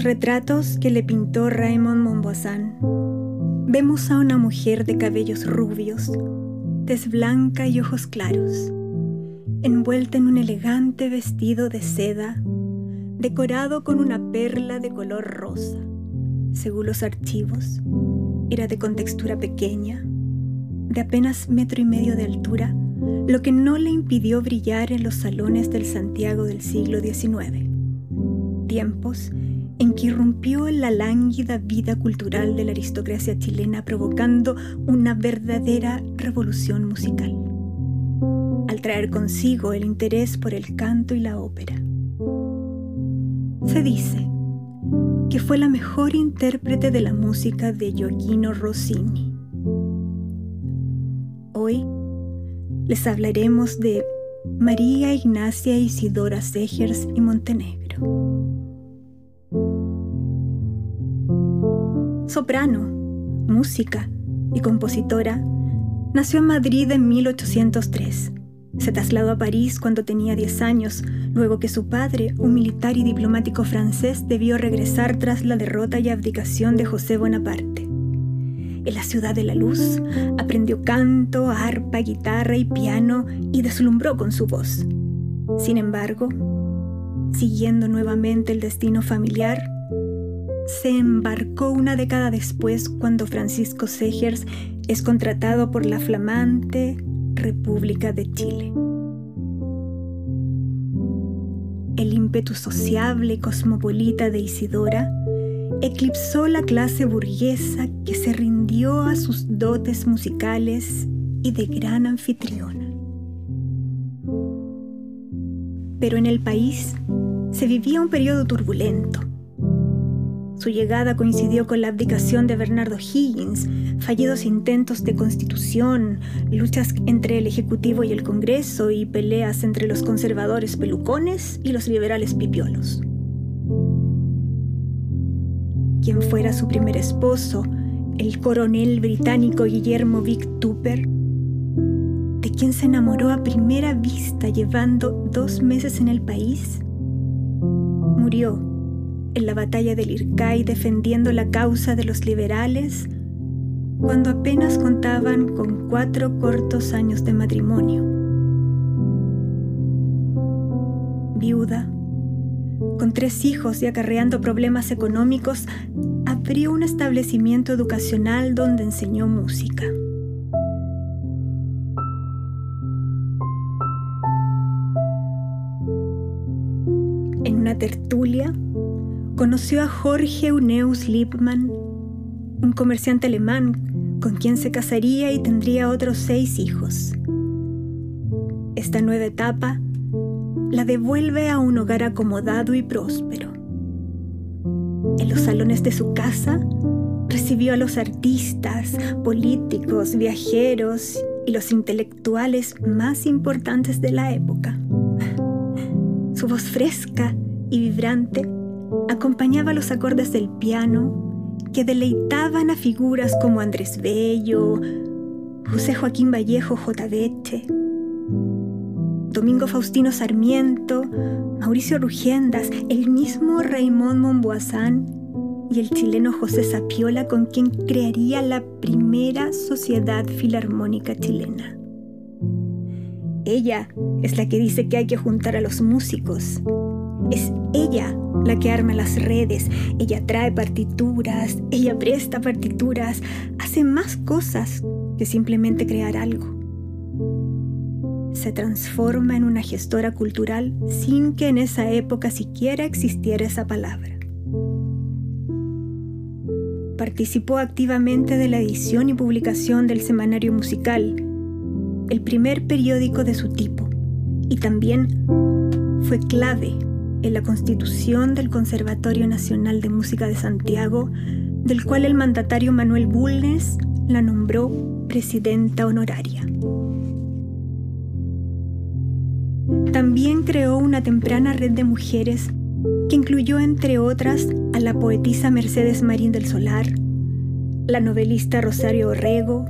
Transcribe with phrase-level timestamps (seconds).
[0.00, 2.78] los retratos que le pintó Raymond Montbazan,
[3.66, 6.10] vemos a una mujer de cabellos rubios,
[6.86, 8.72] tez blanca y ojos claros,
[9.60, 12.42] envuelta en un elegante vestido de seda,
[13.18, 15.76] decorado con una perla de color rosa.
[16.54, 17.82] Según los archivos,
[18.48, 22.74] era de contextura pequeña, de apenas metro y medio de altura,
[23.28, 27.68] lo que no le impidió brillar en los salones del Santiago del siglo XIX,
[28.66, 29.30] tiempos
[29.80, 34.54] en que irrumpió la lánguida vida cultural de la aristocracia chilena provocando
[34.86, 37.34] una verdadera revolución musical,
[38.68, 41.74] al traer consigo el interés por el canto y la ópera.
[43.66, 44.28] Se dice
[45.30, 49.34] que fue la mejor intérprete de la música de Gioacchino Rossini.
[51.54, 51.86] Hoy
[52.84, 54.04] les hablaremos de
[54.58, 58.29] María Ignacia Isidora Segers y Montenegro.
[62.30, 62.82] Soprano,
[63.48, 64.08] música
[64.54, 65.42] y compositora,
[66.14, 68.32] nació en Madrid en 1803.
[68.78, 71.02] Se trasladó a París cuando tenía 10 años,
[71.34, 76.08] luego que su padre, un militar y diplomático francés, debió regresar tras la derrota y
[76.08, 77.82] abdicación de José Bonaparte.
[77.82, 80.00] En la ciudad de la luz,
[80.38, 84.86] aprendió canto, arpa, guitarra y piano y deslumbró con su voz.
[85.58, 86.28] Sin embargo,
[87.32, 89.60] siguiendo nuevamente el destino familiar,
[90.70, 94.46] se embarcó una década después cuando Francisco Segers
[94.88, 96.96] es contratado por la flamante
[97.34, 98.72] República de Chile.
[101.96, 105.12] El ímpetu sociable y cosmopolita de Isidora
[105.82, 111.08] eclipsó la clase burguesa que se rindió a sus dotes musicales
[111.42, 112.86] y de gran anfitriona.
[115.98, 116.94] Pero en el país
[117.50, 119.29] se vivía un periodo turbulento
[120.60, 123.66] su llegada coincidió con la abdicación de Bernardo Higgins,
[123.98, 130.02] fallidos intentos de constitución, luchas entre el Ejecutivo y el Congreso y peleas entre los
[130.02, 133.00] conservadores pelucones y los liberales pipiolos.
[136.02, 137.64] Quien fuera su primer esposo,
[138.18, 145.62] el coronel británico Guillermo Vic Tupper, de quien se enamoró a primera vista llevando dos
[145.62, 146.80] meses en el país,
[148.18, 148.69] murió
[149.34, 153.08] en la batalla del Ircay defendiendo la causa de los liberales
[154.00, 158.02] cuando apenas contaban con cuatro cortos años de matrimonio.
[161.36, 161.90] Viuda,
[162.98, 165.66] con tres hijos y acarreando problemas económicos,
[166.26, 169.84] abrió un establecimiento educacional donde enseñó música.
[177.44, 178.52] En una tertulia,
[179.40, 186.18] conoció a Jorge Euneus Liebmann, un comerciante alemán con quien se casaría y tendría otros
[186.18, 187.14] seis hijos.
[188.76, 189.80] Esta nueva etapa
[190.70, 193.50] la devuelve a un hogar acomodado y próspero.
[195.18, 196.60] En los salones de su casa
[197.30, 204.78] recibió a los artistas, políticos, viajeros y los intelectuales más importantes de la época.
[206.34, 207.34] Su voz fresca
[207.70, 208.59] y vibrante
[209.10, 214.80] acompañaba los acordes del piano que deleitaban a figuras como Andrés Bello,
[215.68, 217.08] José Joaquín Vallejo J.
[219.32, 221.02] Domingo Faustino Sarmiento,
[221.60, 225.06] Mauricio Rugiendas, el mismo Raymond Monboazán
[225.72, 231.76] y el chileno José Sapiola con quien crearía la primera sociedad filarmónica chilena.
[233.44, 233.88] Ella
[234.22, 236.60] es la que dice que hay que juntar a los músicos.
[237.30, 239.68] Es ella la que arma las redes,
[239.98, 243.22] ella trae partituras, ella presta partituras,
[243.58, 244.82] hace más cosas
[245.18, 246.58] que simplemente crear algo.
[248.32, 254.18] Se transforma en una gestora cultural sin que en esa época siquiera existiera esa palabra.
[256.96, 261.16] Participó activamente de la edición y publicación del Semanario Musical,
[262.08, 263.88] el primer periódico de su tipo,
[264.48, 265.26] y también
[266.02, 266.76] fue clave
[267.22, 273.06] en la constitución del Conservatorio Nacional de Música de Santiago, del cual el mandatario Manuel
[273.06, 273.76] Bulnes
[274.08, 276.46] la nombró presidenta honoraria.
[279.92, 282.50] También creó una temprana red de mujeres
[283.08, 286.86] que incluyó entre otras a la poetisa Mercedes Marín del Solar,
[287.86, 289.66] la novelista Rosario Orrego,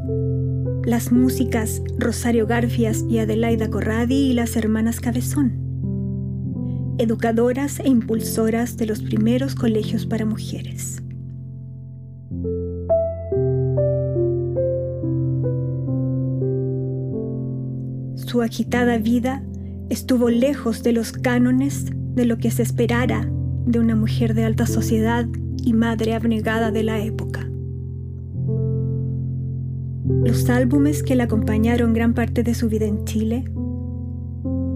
[0.85, 5.69] las músicas Rosario Garfias y Adelaida Corradi y las hermanas Cabezón
[7.00, 11.02] educadoras e impulsoras de los primeros colegios para mujeres.
[18.17, 19.43] Su agitada vida
[19.88, 23.26] estuvo lejos de los cánones de lo que se esperara
[23.67, 25.26] de una mujer de alta sociedad
[25.64, 27.50] y madre abnegada de la época.
[30.25, 33.44] Los álbumes que la acompañaron gran parte de su vida en Chile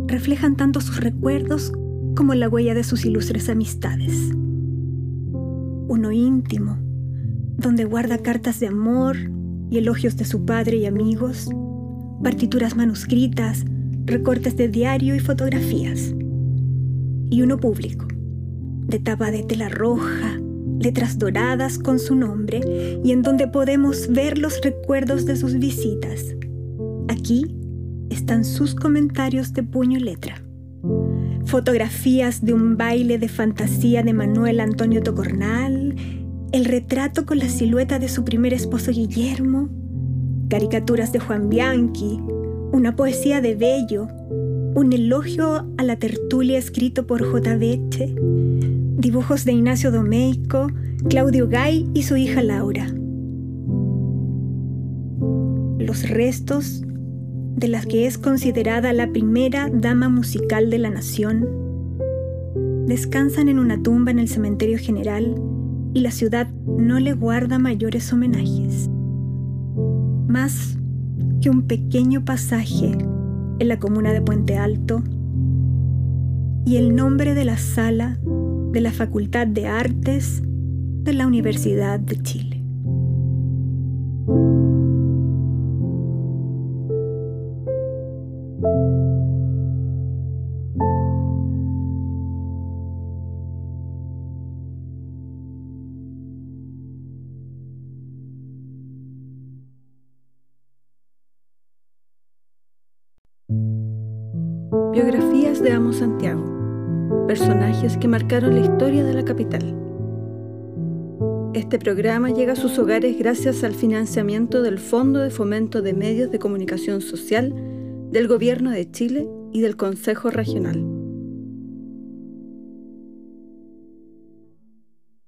[0.06, 1.73] reflejan tanto sus recuerdos
[2.14, 4.31] como la huella de sus ilustres amistades.
[5.88, 6.78] Uno íntimo,
[7.56, 9.16] donde guarda cartas de amor
[9.70, 11.49] y elogios de su padre y amigos,
[12.22, 13.64] partituras manuscritas,
[14.06, 16.14] recortes de diario y fotografías.
[17.31, 18.06] Y uno público,
[18.87, 20.38] de tapa de tela roja,
[20.78, 22.61] letras doradas con su nombre
[23.02, 26.34] y en donde podemos ver los recuerdos de sus visitas.
[27.08, 27.56] Aquí
[28.11, 30.43] están sus comentarios de puño y letra.
[31.46, 35.94] Fotografías de un baile de fantasía de Manuel Antonio Tocornal,
[36.52, 39.69] el retrato con la silueta de su primer esposo Guillermo,
[40.49, 42.19] caricaturas de Juan Bianchi,
[42.73, 44.08] una poesía de Bello,
[44.75, 47.56] un elogio a la tertulia escrito por J.
[47.56, 48.14] Beche,
[48.99, 50.69] dibujos de Ignacio Domeico,
[51.08, 52.87] Claudio Gay y su hija Laura.
[55.79, 56.82] Los restos
[57.56, 61.49] de la que es considerada la primera dama musical de la nación
[62.87, 65.41] descansan en una tumba en el cementerio general
[65.95, 68.91] y la ciudad no le guarda mayores homenajes
[70.29, 70.77] más
[71.41, 72.97] que un pequeño pasaje
[73.59, 75.03] en la comuna de Puente Alto
[76.67, 78.19] y el nombre de la sala
[78.73, 82.54] de la Facultad de Artes de la Universidad de Chile.
[104.75, 107.26] Biografías de Amo Santiago.
[107.29, 109.62] Personajes que marcaron la historia de la capital.
[111.55, 116.32] Este programa llega a sus hogares gracias al financiamiento del Fondo de Fomento de Medios
[116.32, 117.55] de Comunicación Social
[118.11, 120.94] del Gobierno de Chile y del Consejo Regional.